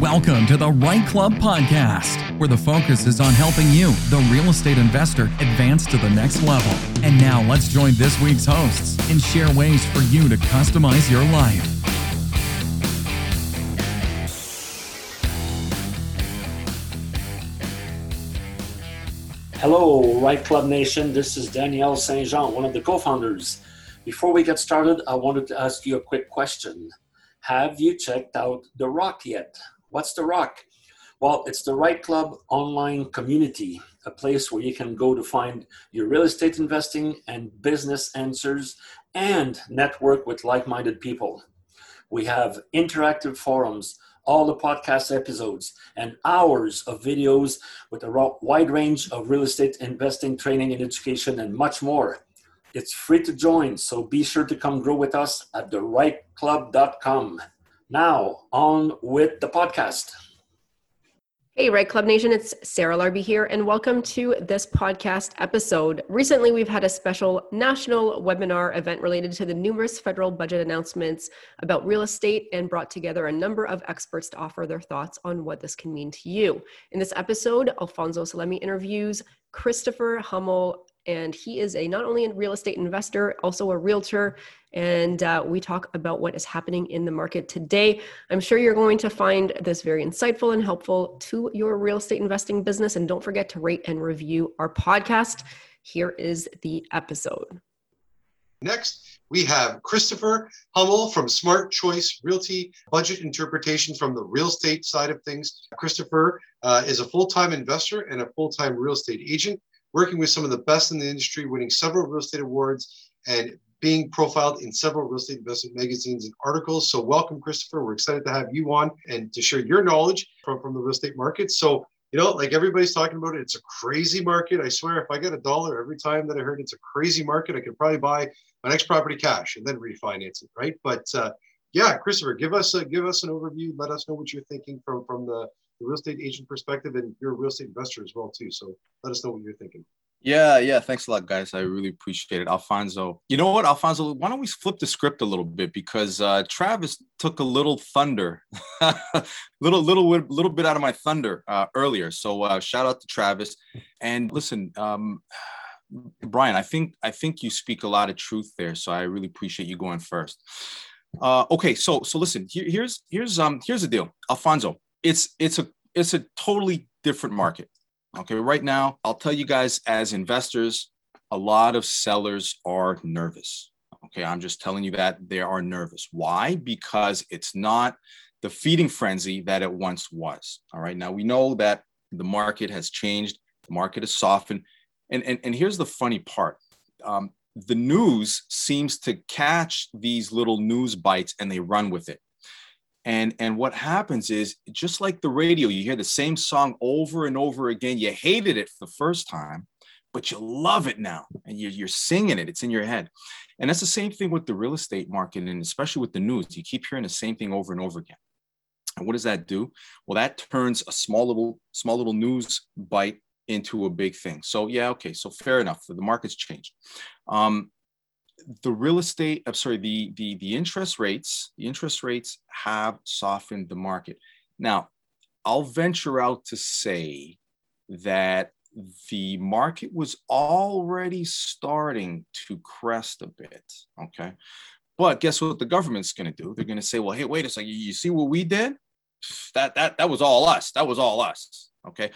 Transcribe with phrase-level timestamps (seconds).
[0.00, 4.50] Welcome to the REITE Club Podcast, where the focus is on helping you, the real
[4.50, 6.70] estate investor, advance to the next level.
[7.02, 11.24] And now let's join this week's hosts and share ways for you to customize your
[11.32, 11.64] life.
[19.54, 21.14] Hello, REITE Club Nation.
[21.14, 23.62] This is Danielle Saint Jean, one of the co founders.
[24.04, 26.90] Before we get started, I wanted to ask you a quick question.
[27.40, 29.56] Have you checked out The Rock yet?
[29.96, 30.58] What's The Rock?
[31.20, 35.66] Well, it's the REITE Club online community, a place where you can go to find
[35.90, 38.76] your real estate investing and business answers
[39.14, 41.42] and network with like minded people.
[42.10, 47.56] We have interactive forums, all the podcast episodes, and hours of videos
[47.90, 52.26] with a wide range of real estate investing training and education, and much more.
[52.74, 57.40] It's free to join, so be sure to come grow with us at therightclub.com.
[57.88, 60.10] Now, on with the podcast.
[61.54, 66.02] Hey, REITE Club Nation, it's Sarah Larbi here, and welcome to this podcast episode.
[66.08, 71.30] Recently, we've had a special national webinar event related to the numerous federal budget announcements
[71.62, 75.44] about real estate and brought together a number of experts to offer their thoughts on
[75.44, 76.60] what this can mean to you.
[76.90, 82.32] In this episode, Alfonso Salemi interviews Christopher Hummell, and he is a not only a
[82.32, 84.36] real estate investor, also a realtor.
[84.72, 88.00] And uh, we talk about what is happening in the market today.
[88.30, 92.20] I'm sure you're going to find this very insightful and helpful to your real estate
[92.20, 92.96] investing business.
[92.96, 95.44] And don't forget to rate and review our podcast.
[95.82, 97.60] Here is the episode.
[98.62, 104.84] Next, we have Christopher Hummell from Smart Choice Realty, budget interpretation from the real estate
[104.84, 105.68] side of things.
[105.78, 109.60] Christopher uh, is a full time investor and a full time real estate agent
[109.96, 113.58] working with some of the best in the industry, winning several real estate awards, and
[113.80, 116.90] being profiled in several real estate investment magazines and articles.
[116.90, 117.82] So, welcome, Christopher.
[117.82, 120.90] We're excited to have you on and to share your knowledge from, from the real
[120.90, 121.50] estate market.
[121.50, 124.60] So, you know, like everybody's talking about it, it's a crazy market.
[124.60, 127.24] I swear, if I get a dollar every time that I heard it's a crazy
[127.24, 128.28] market, I could probably buy
[128.62, 130.74] my next property cash and then refinance it, right?
[130.84, 131.32] But uh,
[131.76, 133.72] yeah, Christopher, give us a, give us an overview.
[133.76, 135.46] Let us know what you're thinking from from the
[135.78, 138.50] the real estate agent perspective, and you're a real estate investor as well too.
[138.50, 139.84] So let us know what you're thinking.
[140.22, 140.80] Yeah, yeah.
[140.80, 141.52] Thanks a lot, guys.
[141.52, 142.48] I really appreciate it.
[142.48, 146.22] Alfonso, you know what, Alfonso, why don't we flip the script a little bit because
[146.22, 148.42] uh, Travis took a little thunder,
[149.60, 152.10] little, little, little bit out of my thunder uh, earlier.
[152.10, 153.54] So uh, shout out to Travis.
[154.00, 155.20] And listen, um,
[156.22, 158.74] Brian, I think I think you speak a lot of truth there.
[158.74, 160.42] So I really appreciate you going first.
[161.20, 165.58] Uh, okay, so so listen, here, here's here's um here's the deal, Alfonso it's it's
[165.58, 167.70] a it's a totally different market.
[168.18, 170.90] Okay, right now, I'll tell you guys as investors,
[171.30, 173.70] a lot of sellers are nervous.
[174.06, 176.08] Okay, I'm just telling you that they are nervous.
[176.10, 176.56] Why?
[176.56, 177.96] Because it's not
[178.42, 180.60] the feeding frenzy that it once was.
[180.74, 184.62] All right, now we know that the market has changed, the market has softened.
[185.10, 186.56] And, and, and here's the funny part
[187.04, 192.20] um, the news seems to catch these little news bites and they run with it.
[193.04, 197.26] And and what happens is just like the radio you hear the same song over
[197.26, 197.98] and over again.
[197.98, 199.66] You hated it the first time
[200.16, 202.48] but you love it now and you're, you're singing it.
[202.48, 203.10] It's in your head.
[203.58, 206.56] And that's the same thing with the real estate market and especially with the news.
[206.56, 208.16] You keep hearing the same thing over and over again.
[208.96, 209.72] And what does that do?
[210.06, 213.18] Well that turns a small little small little news bite
[213.48, 216.72] into a big thing so yeah okay so fair enough the market's changed
[217.28, 217.70] um,
[218.62, 223.68] the real estate, I'm sorry, the, the, the interest rates, the interest rates have softened
[223.68, 224.18] the market.
[224.58, 224.88] Now,
[225.44, 227.38] I'll venture out to say
[227.88, 228.50] that
[229.10, 233.64] the market was already starting to crest a bit.
[234.00, 234.32] Okay.
[234.98, 236.54] But guess what the government's going to do?
[236.54, 237.70] They're going to say, well, hey, wait a second.
[237.70, 238.74] You see what we did?
[239.54, 240.72] That, that, that was all us.
[240.72, 241.70] That was all us.
[241.88, 242.10] Okay.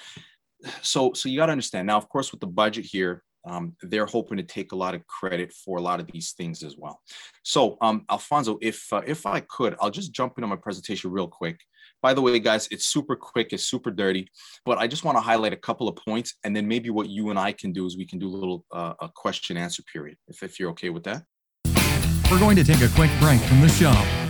[0.82, 4.06] So, so you got to understand now, of course, with the budget here, um, they're
[4.06, 7.00] hoping to take a lot of credit for a lot of these things as well.
[7.42, 11.28] So, um, Alfonso, if uh, if I could, I'll just jump into my presentation real
[11.28, 11.58] quick.
[12.02, 14.28] By the way, guys, it's super quick, it's super dirty,
[14.64, 17.30] but I just want to highlight a couple of points, and then maybe what you
[17.30, 20.18] and I can do is we can do a little uh, a question answer period,
[20.28, 21.24] if if you're okay with that.
[22.30, 24.29] We're going to take a quick break from the show.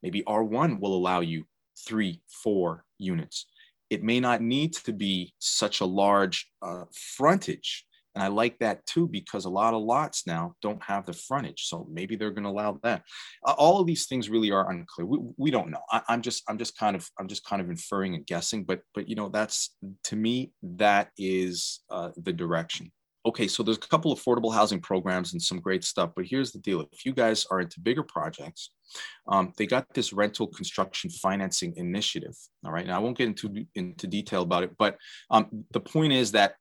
[0.03, 1.45] Maybe R1 will allow you
[1.87, 3.47] three, four units.
[3.89, 8.85] It may not need to be such a large uh, frontage and I like that
[8.87, 11.67] too because a lot of lots now don't have the frontage.
[11.67, 13.03] So maybe they're going to allow that.
[13.45, 15.07] All of these things really are unclear.
[15.07, 15.83] We, we don't know.
[15.91, 18.65] I, I'm just I'm just kind of I'm just kind of inferring and guessing.
[18.65, 22.91] But but you know that's to me that is uh, the direction.
[23.27, 26.11] Okay, so there's a couple affordable housing programs and some great stuff.
[26.17, 28.71] But here's the deal: if you guys are into bigger projects,
[29.29, 32.35] um, they got this rental construction financing initiative.
[32.65, 34.97] All right, now I won't get into into detail about it, but
[35.31, 36.55] um, the point is that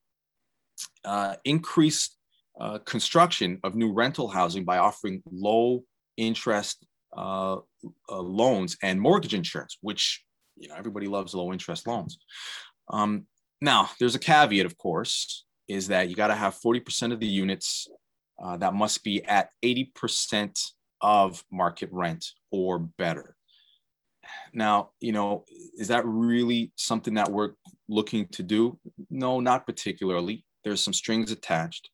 [1.05, 2.15] uh, increase
[2.59, 5.83] uh, construction of new rental housing by offering low
[6.17, 6.85] interest
[7.15, 10.23] uh, uh, loans and mortgage insurance, which
[10.57, 12.17] you know everybody loves low interest loans.
[12.89, 13.25] Um,
[13.61, 17.27] now, there's a caveat, of course, is that you got to have 40% of the
[17.27, 17.87] units
[18.41, 20.71] uh, that must be at 80%
[21.01, 23.35] of market rent or better.
[24.53, 25.45] Now, you know,
[25.77, 27.51] is that really something that we're
[27.87, 28.79] looking to do?
[29.09, 31.89] No, not particularly there's some strings attached.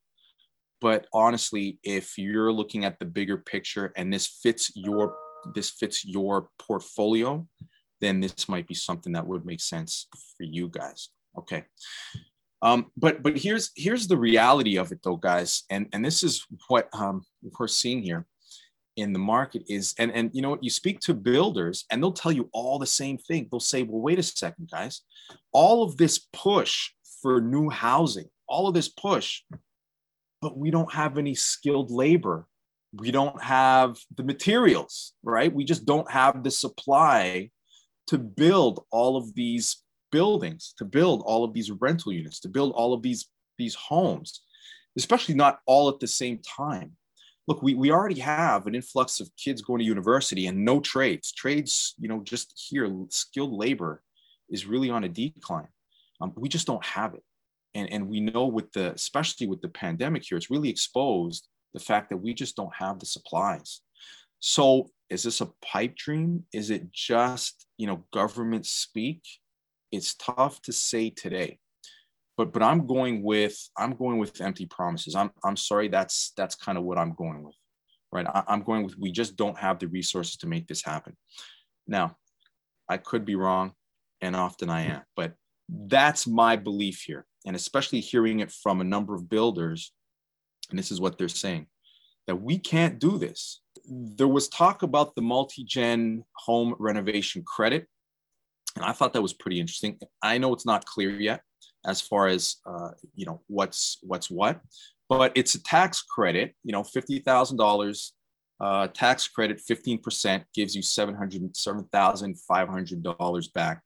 [0.81, 5.15] But honestly if you're looking at the bigger picture and this fits your
[5.53, 7.47] this fits your portfolio
[8.01, 11.09] then this might be something that would make sense for you guys.
[11.37, 11.65] Okay.
[12.61, 15.63] Um, but but here's here's the reality of it though guys.
[15.69, 17.23] And and this is what um,
[17.59, 18.25] we're seeing here
[18.95, 20.63] in the market is and and you know what?
[20.63, 23.47] You speak to builders and they'll tell you all the same thing.
[23.51, 25.01] They'll say well wait a second guys.
[25.51, 29.41] All of this push for new housing all of this push,
[30.41, 32.47] but we don't have any skilled labor.
[32.93, 35.53] We don't have the materials, right?
[35.53, 37.51] We just don't have the supply
[38.07, 42.73] to build all of these buildings, to build all of these rental units, to build
[42.73, 44.41] all of these, these homes,
[44.97, 46.91] especially not all at the same time.
[47.47, 51.31] Look, we, we already have an influx of kids going to university and no trades.
[51.31, 54.01] Trades, you know, just here, skilled labor
[54.49, 55.67] is really on a decline.
[56.21, 57.23] Um, we just don't have it
[57.75, 61.79] and, and we know with the especially with the pandemic here it's really exposed the
[61.79, 63.81] fact that we just don't have the supplies.
[64.39, 66.45] So is this a pipe dream?
[66.53, 69.21] Is it just you know government speak?
[69.91, 71.59] It's tough to say today.
[72.37, 75.15] But but i'm going with i'm going with empty promises.
[75.15, 77.55] I'm, I'm sorry that's that's kind of what i'm going with
[78.11, 78.27] right?
[78.27, 81.15] I, i'm going with we just don't have the resources to make this happen.
[81.87, 82.15] Now
[82.89, 83.73] i could be wrong
[84.21, 85.33] and often i am but
[85.69, 89.91] that's my belief here and especially hearing it from a number of builders,
[90.69, 91.67] and this is what they're saying
[92.27, 93.61] that we can't do this.
[93.87, 97.87] There was talk about the multi gen home renovation credit.
[98.75, 99.99] And I thought that was pretty interesting.
[100.21, 101.41] I know it's not clear yet
[101.85, 104.59] as far as uh, you know what's what's what,
[105.07, 106.55] but it's a tax credit.
[106.63, 108.13] You know, fifty thousand uh, dollars
[108.93, 113.81] tax credit, fifteen percent gives you seven hundred seven thousand five hundred dollars back.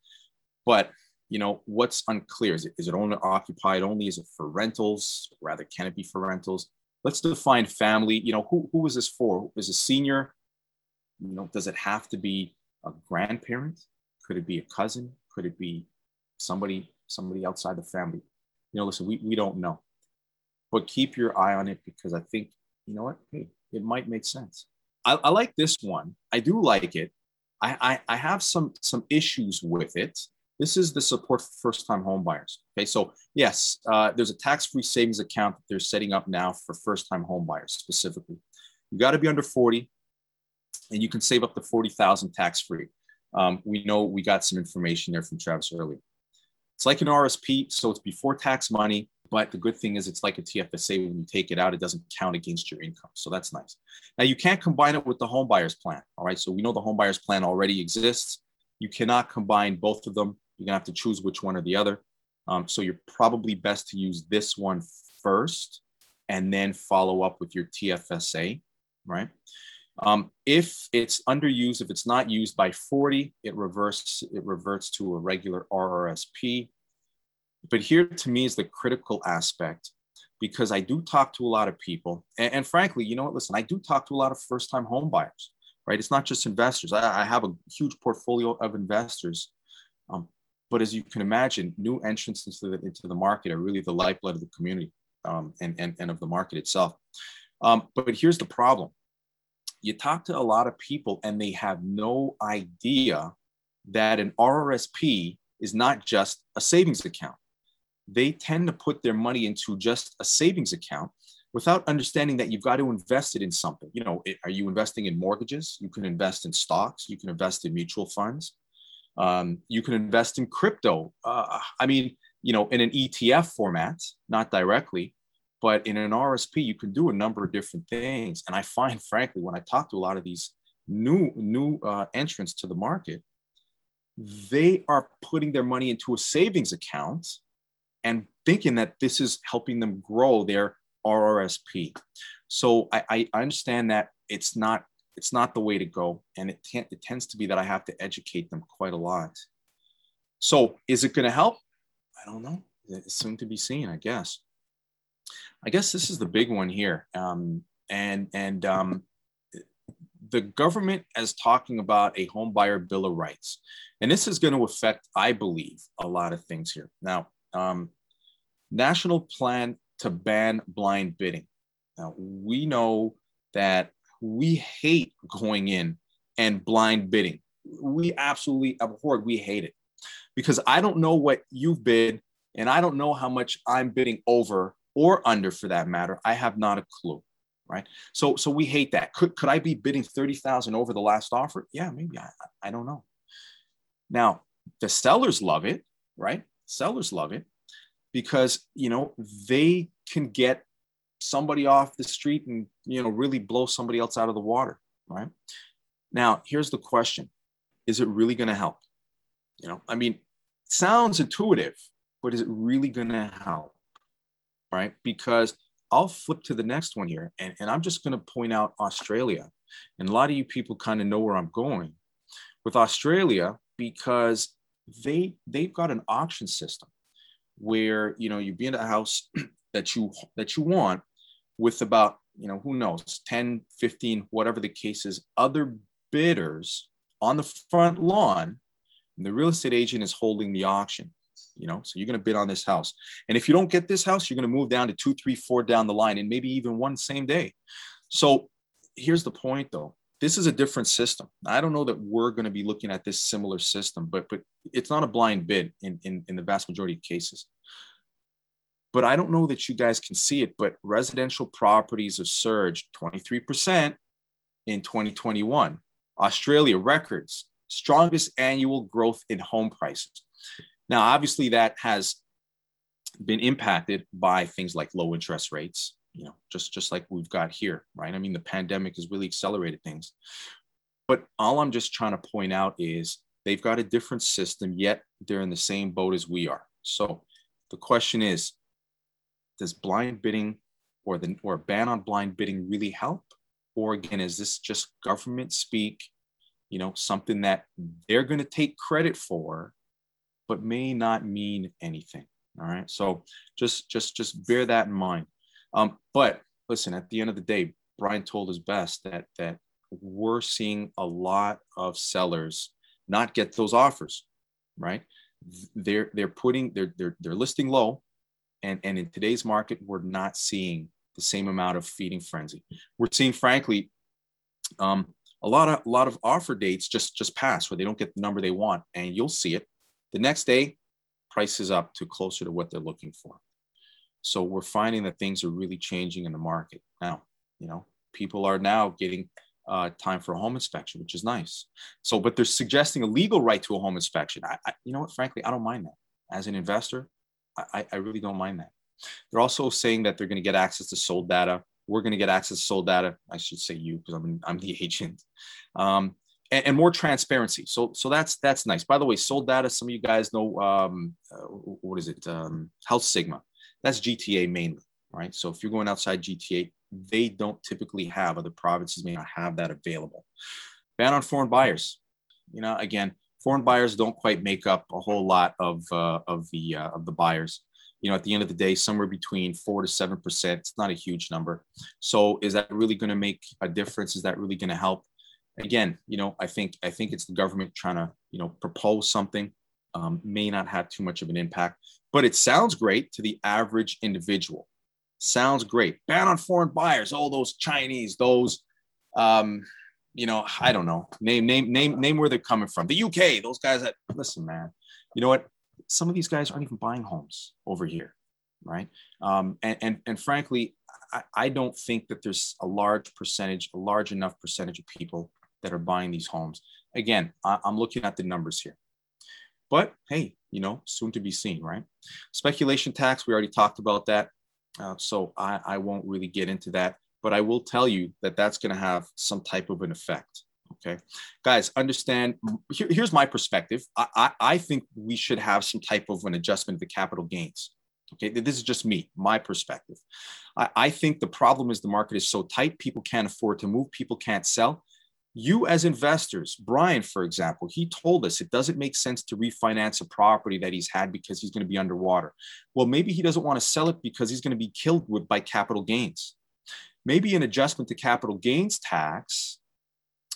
[0.65, 0.89] But
[1.29, 4.07] you know what's unclear is it is it owner occupied only?
[4.07, 5.31] Is it for rentals?
[5.41, 6.69] Rather, can it be for rentals?
[7.03, 8.19] let's define family.
[8.19, 9.51] You know, who, who is this for?
[9.55, 10.33] Is a senior?
[11.19, 12.55] You know, does it have to be
[12.85, 13.79] a grandparent?
[14.25, 15.13] Could it be a cousin?
[15.33, 15.85] Could it be
[16.37, 18.21] somebody somebody outside the family?
[18.71, 19.79] You know, listen, we, we don't know.
[20.71, 22.51] But keep your eye on it because I think,
[22.85, 23.17] you know what?
[23.31, 24.67] Hey, it might make sense.
[25.03, 26.15] I, I like this one.
[26.31, 27.11] I do like it.
[27.61, 30.17] I, I, I have some some issues with it
[30.59, 32.57] this is the support for first-time homebuyers.
[32.77, 36.75] Okay, so yes, uh, there's a tax-free savings account that they're setting up now for
[36.75, 38.37] first-time homebuyers specifically.
[38.91, 39.89] You got to be under 40,
[40.91, 42.87] and you can save up to 40,000 tax-free.
[43.33, 45.99] Um, we know we got some information there from Travis earlier.
[46.75, 50.23] It's like an RSP, so it's before tax money, but the good thing is it's
[50.23, 51.05] like a TFSA.
[51.05, 53.11] When you take it out, it doesn't count against your income.
[53.13, 53.75] So that's nice.
[54.17, 56.01] Now you can't combine it with the home buyers plan.
[56.17, 56.39] All right.
[56.39, 58.41] So we know the home buyers plan already exists.
[58.79, 60.37] You cannot combine both of them.
[60.59, 62.01] You're gonna have to choose which one or the other.
[62.47, 64.81] Um, so you're probably best to use this one
[65.23, 65.81] first
[66.27, 68.61] and then follow up with your TFSA,
[69.05, 69.29] right?
[70.01, 75.15] Um, if it's underused, if it's not used by 40, it reverts, it reverts to
[75.15, 76.69] a regular RRSP.
[77.69, 79.91] But here to me is the critical aspect
[80.39, 82.25] because I do talk to a lot of people.
[82.37, 84.85] And, and frankly, you know what, listen, I do talk to a lot of first-time
[84.85, 85.51] home buyers,
[85.85, 85.99] right?
[85.99, 86.93] It's not just investors.
[86.93, 89.51] I, I have a huge portfolio of investors
[90.09, 90.29] um,
[90.69, 93.93] but as you can imagine, new entrants into the, into the market are really the
[93.93, 94.91] lifeblood of the community
[95.25, 96.95] um, and, and, and of the market itself.
[97.61, 98.89] Um, but, here's the problem.
[99.81, 103.33] You talk to a lot of people and they have no idea
[103.91, 107.35] that an RRSP is not just a savings account.
[108.07, 111.11] They tend to put their money into just a savings account
[111.53, 113.89] without understanding that you've got to invest it in something.
[113.93, 115.77] You know, are you investing in mortgages?
[115.81, 118.53] You can invest in stocks, you can invest in mutual funds.
[119.17, 121.13] Um, you can invest in crypto.
[121.23, 123.99] Uh, I mean, you know, in an ETF format,
[124.29, 125.13] not directly,
[125.61, 128.43] but in an RSP, you can do a number of different things.
[128.47, 130.53] And I find, frankly, when I talk to a lot of these
[130.87, 133.21] new new uh, entrants to the market,
[134.51, 137.27] they are putting their money into a savings account
[138.03, 141.95] and thinking that this is helping them grow their RRSP.
[142.47, 144.85] So I, I understand that it's not
[145.19, 146.23] it's not the way to go.
[146.37, 149.03] And it, t- it tends to be that I have to educate them quite a
[149.11, 149.37] lot.
[150.39, 151.57] So is it going to help?
[152.19, 152.63] I don't know.
[152.87, 154.39] It's soon to be seen, I guess.
[155.65, 157.07] I guess this is the big one here.
[157.13, 159.03] Um, and and um,
[160.31, 163.59] the government is talking about a home buyer bill of rights.
[163.99, 166.89] And this is going to affect, I believe, a lot of things here.
[167.01, 167.89] Now, um,
[168.71, 171.47] national plan to ban blind bidding.
[171.97, 173.15] Now, we know
[173.53, 175.97] that we hate going in
[176.37, 177.39] and blind bidding.
[177.81, 179.25] We absolutely abhor it.
[179.25, 179.73] We hate it
[180.35, 182.21] because I don't know what you've bid
[182.55, 186.19] and I don't know how much I'm bidding over or under for that matter.
[186.25, 187.23] I have not a clue.
[187.67, 187.85] Right.
[188.13, 189.13] So, so we hate that.
[189.13, 191.67] Could, could I be bidding 30,000 over the last offer?
[191.71, 192.17] Yeah, maybe.
[192.17, 192.29] I,
[192.63, 193.03] I don't know.
[194.09, 194.41] Now,
[194.81, 195.83] the sellers love it,
[196.17, 196.43] right?
[196.65, 197.45] Sellers love it
[198.11, 199.13] because, you know,
[199.47, 200.63] they can get
[201.19, 204.79] somebody off the street and you know really blow somebody else out of the water
[205.07, 205.27] right?
[206.11, 207.29] Now here's the question.
[207.87, 208.77] Is it really going to help?
[209.61, 210.19] You know i mean
[210.69, 211.75] sounds intuitive
[212.21, 213.73] but is it really going to help
[214.71, 214.93] right?
[215.03, 215.55] Because
[215.91, 218.73] i'll flip to the next one here and, and i'm just going to point out
[218.79, 219.49] australia.
[219.99, 221.93] And a lot of you people kind of know where i'm going
[222.63, 224.49] with australia because
[225.03, 226.89] they they've got an auction system
[227.57, 229.29] where you know you be in a house
[229.73, 231.01] that you that you want
[231.59, 235.75] with about, you know, who knows, 10, 15, whatever the case is, other
[236.11, 236.87] bidders
[237.21, 238.59] on the front lawn,
[239.17, 241.13] and the real estate agent is holding the auction.
[241.57, 242.93] You know, so you're going to bid on this house.
[243.27, 245.35] And if you don't get this house, you're going to move down to two, three,
[245.35, 247.53] four down the line, and maybe even one same day.
[248.07, 248.49] So
[248.95, 251.27] here's the point though this is a different system.
[251.45, 254.41] I don't know that we're going to be looking at this similar system, but but
[254.73, 257.47] it's not a blind bid in, in, in the vast majority of cases
[258.91, 262.87] but I don't know that you guys can see it, but residential properties have surged
[263.01, 263.95] 23%
[264.67, 265.77] in 2021.
[266.19, 270.23] Australia records strongest annual growth in home prices.
[270.89, 272.15] Now, obviously, that has
[273.23, 277.51] been impacted by things like low interest rates, you know, just just like we've got
[277.51, 278.13] here, right?
[278.13, 280.13] I mean, the pandemic has really accelerated things.
[281.07, 285.01] But all I'm just trying to point out is they've got a different system, yet
[285.27, 286.63] they're in the same boat as we are.
[286.81, 287.23] So
[287.71, 288.53] the question is,
[289.59, 290.57] does blind bidding
[291.05, 293.23] or the or ban on blind bidding really help?
[293.75, 296.01] Or again, is this just government speak,
[296.69, 297.65] you know, something that
[298.07, 299.73] they're going to take credit for,
[300.47, 302.25] but may not mean anything?
[302.59, 302.89] All right.
[302.89, 303.23] So
[303.57, 305.27] just just just bear that in mind.
[305.73, 309.57] Um, but listen, at the end of the day, Brian told us best that that
[310.01, 312.73] we're seeing a lot of sellers
[313.07, 314.25] not get those offers,
[314.77, 315.03] right?
[315.75, 318.01] They're they're putting they're they're they're listing low,
[318.63, 322.63] and and in today's market, we're not seeing the same amount of feeding frenzy.
[322.97, 323.89] We're seeing, frankly,
[324.79, 327.97] um, a lot of a lot of offer dates just just pass where they don't
[327.97, 329.67] get the number they want, and you'll see it
[330.13, 330.77] the next day.
[331.31, 333.37] Prices up to closer to what they're looking for.
[334.21, 337.23] So we're finding that things are really changing in the market now.
[337.59, 339.29] You know, people are now getting
[339.67, 341.67] uh, time for a home inspection, which is nice.
[342.01, 344.43] So, but they're suggesting a legal right to a home inspection.
[344.43, 345.13] I, I you know what?
[345.13, 346.35] Frankly, I don't mind that.
[346.35, 347.07] As an investor,
[347.73, 348.71] I, I really don't mind that.
[349.31, 351.63] They're also saying that they're going to get access to sold data.
[351.87, 353.17] We're going to get access to sold data.
[353.31, 355.21] I should say you because I'm, I'm the agent.
[355.75, 356.15] Um,
[356.51, 357.65] and, and, more transparency.
[357.67, 358.83] So, so that's that's nice.
[358.83, 359.69] By the way, sold data.
[359.69, 362.25] Some of you guys know um, uh, what is it?
[362.27, 363.41] Um, HouseSigma.
[363.83, 365.33] That's GTA mainly, right?
[365.33, 369.57] So if you're going outside GTA, they don't typically have, other provinces may not have
[369.57, 370.25] that available.
[370.97, 371.99] Ban on foreign buyers.
[372.51, 376.47] You know, again, foreign buyers don't quite make up a whole lot of, uh, of,
[376.51, 377.61] the, uh, of the buyers.
[378.01, 380.59] You know, at the end of the day, somewhere between four to seven percent.
[380.59, 381.65] It's not a huge number.
[381.99, 384.15] So, is that really going to make a difference?
[384.15, 385.03] Is that really going to help?
[385.59, 389.11] Again, you know, I think I think it's the government trying to, you know, propose
[389.11, 389.51] something.
[389.95, 391.75] Um, may not have too much of an impact,
[392.13, 394.69] but it sounds great to the average individual
[395.19, 395.97] sounds great.
[396.07, 398.63] Ban on foreign buyers, all those Chinese, those,
[399.15, 399.63] um,
[400.13, 402.87] you know, I don't know, name, name, name, name where they're coming from.
[402.87, 404.71] The UK, those guys that, listen, man,
[405.15, 405.47] you know what?
[405.87, 408.15] Some of these guys aren't even buying homes over here,
[408.63, 408.87] right?
[409.21, 410.75] Um, and, and, and frankly,
[411.13, 415.31] I, I don't think that there's a large percentage, a large enough percentage of people
[415.63, 416.61] that are buying these homes.
[416.95, 418.77] Again, I, I'm looking at the numbers here.
[419.69, 421.83] But hey, you know, soon to be seen, right?
[422.31, 424.29] Speculation tax, we already talked about that.
[424.79, 428.35] Uh, so I, I won't really get into that, but I will tell you that
[428.35, 430.43] that's going to have some type of an effect.
[430.73, 431.01] Okay,
[431.43, 432.35] guys, understand.
[432.71, 433.83] Here, here's my perspective.
[433.97, 437.25] I, I, I think we should have some type of an adjustment of the capital
[437.25, 437.71] gains.
[438.13, 439.97] Okay, this is just me, my perspective.
[440.57, 443.67] I, I think the problem is the market is so tight, people can't afford to
[443.67, 444.83] move, people can't sell
[445.33, 450.01] you as investors, Brian, for example, he told us it doesn't make sense to refinance
[450.01, 452.33] a property that he's had because he's going to be underwater.
[452.73, 455.27] Well, maybe he doesn't want to sell it because he's going to be killed with
[455.27, 456.35] by capital gains.
[457.05, 459.59] Maybe an adjustment to capital gains tax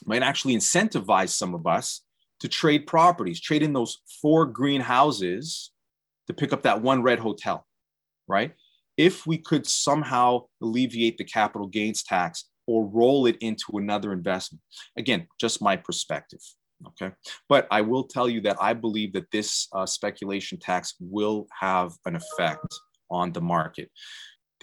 [0.06, 2.02] might actually incentivize some of us
[2.39, 5.71] to trade properties, trade in those four green houses
[6.28, 7.65] to pick up that one red hotel,
[8.28, 8.54] right?
[8.97, 14.62] If we could somehow alleviate the capital gains tax, or roll it into another investment.
[14.97, 16.39] Again, just my perspective.
[16.88, 17.13] Okay.
[17.47, 21.93] But I will tell you that I believe that this uh, speculation tax will have
[22.06, 22.67] an effect
[23.10, 23.89] on the market.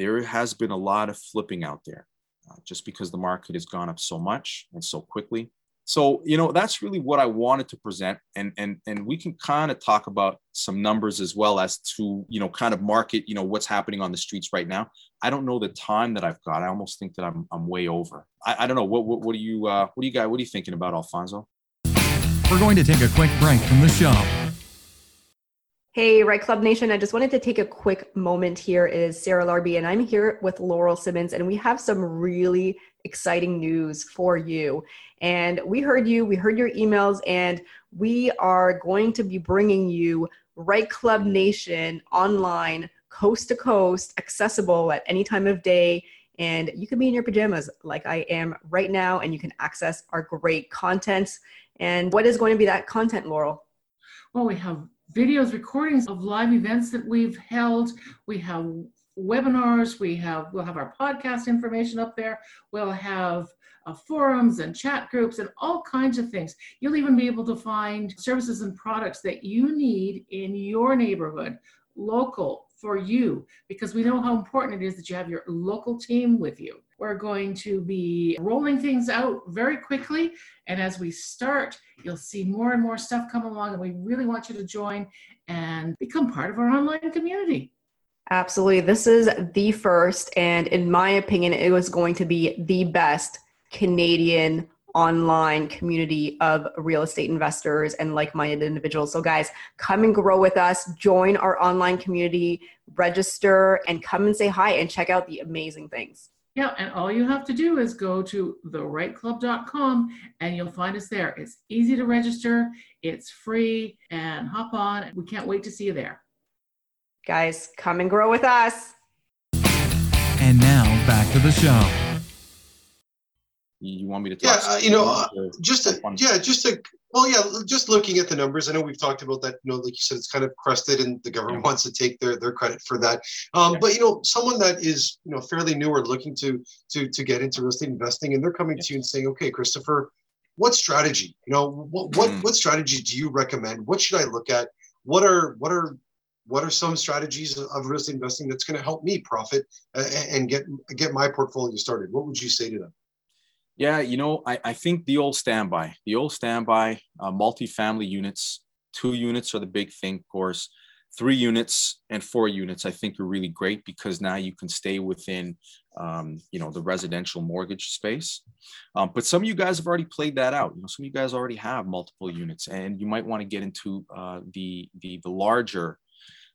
[0.00, 2.06] There has been a lot of flipping out there
[2.50, 5.52] uh, just because the market has gone up so much and so quickly.
[5.84, 9.34] So you know that's really what i wanted to present and and and we can
[9.34, 13.24] kind of talk about some numbers as well as to you know kind of market
[13.26, 14.88] you know what's happening on the streets right now.
[15.22, 16.62] I don't know the time that i've got.
[16.62, 18.24] I almost think that i'm, I'm way over.
[18.46, 18.84] I, I don't know.
[18.84, 20.94] What, what what do you uh what do you guys what are you thinking about
[20.94, 21.46] alfonso?
[22.50, 24.14] We're going to take a quick break from the show
[26.00, 26.90] Hey, REITE Club Nation.
[26.90, 28.86] I just wanted to take a quick moment here.
[28.86, 32.78] It is Sarah Larbi, and I'm here with Laurel Simmons, and we have some really
[33.04, 34.82] exciting news for you.
[35.20, 37.60] And we heard you, we heard your emails, and
[37.94, 44.92] we are going to be bringing you REITE Club Nation online, coast to coast, accessible
[44.92, 46.02] at any time of day.
[46.38, 49.52] And you can be in your pajamas like I am right now, and you can
[49.58, 51.40] access our great content.
[51.78, 53.64] And what is going to be that content, Laurel?
[54.32, 57.90] Well, we have videos, recordings of live events that we've held.
[58.26, 58.66] We have
[59.18, 59.98] webinars.
[59.98, 62.40] We have we'll have our podcast information up there.
[62.72, 63.48] We'll have
[63.86, 66.54] uh, forums and chat groups and all kinds of things.
[66.80, 71.58] You'll even be able to find services and products that you need in your neighborhood,
[71.96, 75.98] local for you, because we know how important it is that you have your local
[75.98, 76.80] team with you.
[77.00, 80.32] We're going to be rolling things out very quickly.
[80.66, 83.72] And as we start, you'll see more and more stuff come along.
[83.72, 85.06] And we really want you to join
[85.48, 87.72] and become part of our online community.
[88.30, 88.82] Absolutely.
[88.82, 93.38] This is the first, and in my opinion, it was going to be the best
[93.72, 99.12] Canadian online community of real estate investors and like minded individuals.
[99.12, 102.60] So, guys, come and grow with us, join our online community,
[102.94, 106.28] register, and come and say hi and check out the amazing things.
[106.56, 110.08] Yeah, and all you have to do is go to therightclub.com
[110.40, 111.28] and you'll find us there.
[111.38, 112.68] It's easy to register,
[113.02, 115.12] it's free, and hop on.
[115.14, 116.22] We can't wait to see you there.
[117.24, 118.94] Guys, come and grow with us.
[119.54, 121.88] And now back to the show.
[123.80, 124.70] You want me to Yeah, talk?
[124.72, 125.28] uh, you know, uh,
[125.60, 128.68] just to, yeah, just to, well, yeah, just looking at the numbers.
[128.68, 129.56] I know we've talked about that.
[129.64, 132.18] You know, like you said, it's kind of crested, and the government wants to take
[132.20, 133.22] their their credit for that.
[133.54, 133.78] Um, Yeah.
[133.80, 137.24] But you know, someone that is you know fairly new or looking to to to
[137.24, 140.10] get into real estate investing, and they're coming to you and saying, okay, Christopher,
[140.56, 141.36] what strategy?
[141.46, 142.42] You know, what what Mm.
[142.42, 143.86] what strategy do you recommend?
[143.86, 144.68] What should I look at?
[145.04, 145.96] What are what are
[146.46, 150.48] what are some strategies of real estate investing that's going to help me profit and
[150.48, 150.64] get
[150.96, 152.12] get my portfolio started?
[152.12, 152.92] What would you say to them?
[153.80, 158.60] Yeah, you know, I, I think the old standby, the old standby, uh, multifamily units,
[158.92, 160.68] two units are the big thing, of course.
[161.18, 164.98] Three units and four units, I think, are really great because now you can stay
[164.98, 165.56] within,
[165.98, 168.42] um, you know, the residential mortgage space.
[168.94, 170.74] Um, but some of you guys have already played that out.
[170.76, 173.46] You know, some of you guys already have multiple units, and you might want to
[173.46, 175.98] get into uh, the the the larger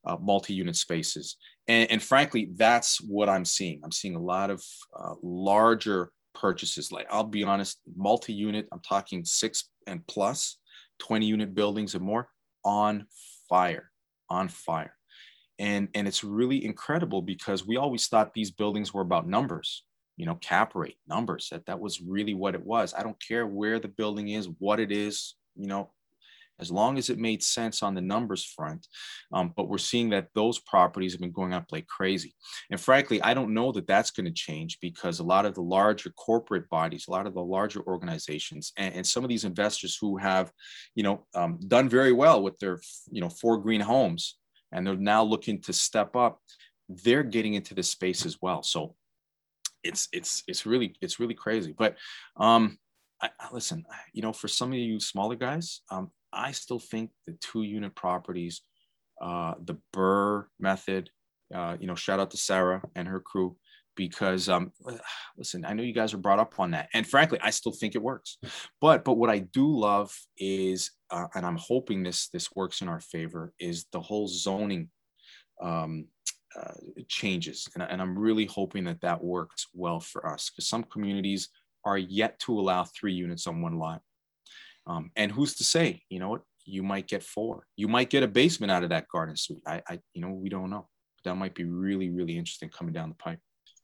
[0.05, 1.38] uh, multi-unit spaces.
[1.67, 3.81] And, and frankly, that's what I'm seeing.
[3.83, 4.63] I'm seeing a lot of
[4.95, 6.91] uh, larger purchases.
[6.91, 10.58] Like I'll be honest, multi-unit, I'm talking six and plus,
[11.00, 12.30] 20 unit buildings and more
[12.63, 13.08] on
[13.50, 13.91] fire,
[14.30, 14.95] on fire.
[15.58, 19.84] And, and it's really incredible because we always thought these buildings were about numbers,
[20.17, 21.50] you know, cap rate numbers.
[21.52, 22.93] That that was really what it was.
[22.93, 25.91] I don't care where the building is, what it is, you know,
[26.59, 28.87] as long as it made sense on the numbers front.
[29.33, 32.33] Um, but we're seeing that those properties have been going up like crazy.
[32.71, 35.61] And frankly, I don't know that that's going to change because a lot of the
[35.61, 39.97] larger corporate bodies, a lot of the larger organizations, and, and some of these investors
[39.99, 40.51] who have,
[40.95, 42.79] you know, um, done very well with their,
[43.11, 44.37] you know, four green homes,
[44.71, 46.39] and they're now looking to step up,
[46.87, 48.63] they're getting into this space as well.
[48.63, 48.95] So
[49.83, 51.73] it's it's it's really it's really crazy.
[51.77, 51.97] But
[52.37, 52.77] um,
[53.21, 57.38] I, listen, you know, for some of you smaller guys, um, I still think the
[57.41, 58.62] two unit properties,
[59.21, 61.10] uh, the BRRRR method,
[61.54, 63.56] uh, you know, shout out to Sarah and her crew
[63.95, 64.71] because um,
[65.38, 67.95] listen, I know you guys are brought up on that, and frankly, I still think
[67.95, 68.38] it works.
[68.82, 72.88] But but what I do love is, uh, and I'm hoping this this works in
[72.89, 74.89] our favor, is the whole zoning
[75.62, 76.08] um,
[76.60, 76.74] uh,
[77.08, 81.50] changes, and, and I'm really hoping that that works well for us because some communities
[81.86, 84.02] are yet to allow three units on one lot.
[84.88, 87.65] Um, and who's to say, you know what, you might get four.
[87.76, 89.63] You might get a basement out of that garden suite.
[89.65, 90.88] I, I you know, we don't know.
[91.17, 93.39] But that might be really, really interesting coming down the pipe.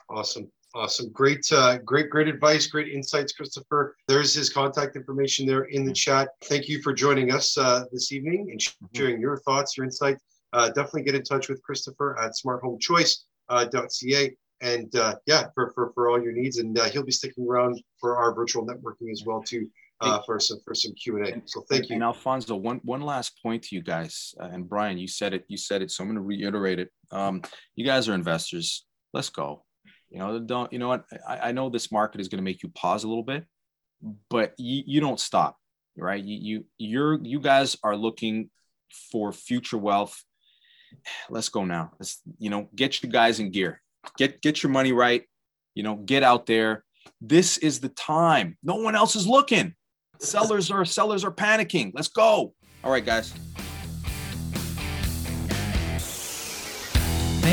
[0.09, 0.51] Awesome.
[0.73, 1.09] Awesome.
[1.11, 3.97] Great, uh, great, great advice, great insights, Christopher.
[4.07, 6.29] There's his contact information there in the chat.
[6.45, 8.61] Thank you for joining us uh, this evening and
[8.95, 10.23] sharing your thoughts, your insights.
[10.53, 14.35] Uh, definitely get in touch with Christopher at smarthomechoice.ca.
[14.61, 16.57] and uh, yeah, for, for, for all your needs.
[16.57, 19.67] And uh, he'll be sticking around for our virtual networking as well too,
[20.01, 21.41] uh, for some for some Q and A.
[21.45, 21.95] So thank you.
[21.95, 25.45] And Alfonso, one one last point to you guys, uh, and Brian, you said it.
[25.47, 25.91] You said it.
[25.91, 26.89] So I'm going to reiterate it.
[27.11, 27.41] Um,
[27.75, 28.85] you guys are investors.
[29.13, 29.63] Let's go.
[30.09, 30.71] You know, don't.
[30.73, 31.05] You know what?
[31.27, 33.45] I, I know this market is going to make you pause a little bit,
[34.29, 35.57] but you, you don't stop,
[35.97, 36.23] right?
[36.23, 38.49] You you you're you guys are looking
[39.11, 40.21] for future wealth.
[41.29, 41.91] Let's go now.
[41.99, 43.81] Let's you know get you guys in gear.
[44.17, 45.23] Get get your money right.
[45.75, 46.83] You know, get out there.
[47.21, 48.57] This is the time.
[48.63, 49.75] No one else is looking.
[50.21, 51.91] Sellers are sellers are panicking.
[51.95, 52.53] Let's go.
[52.83, 53.33] All right, guys.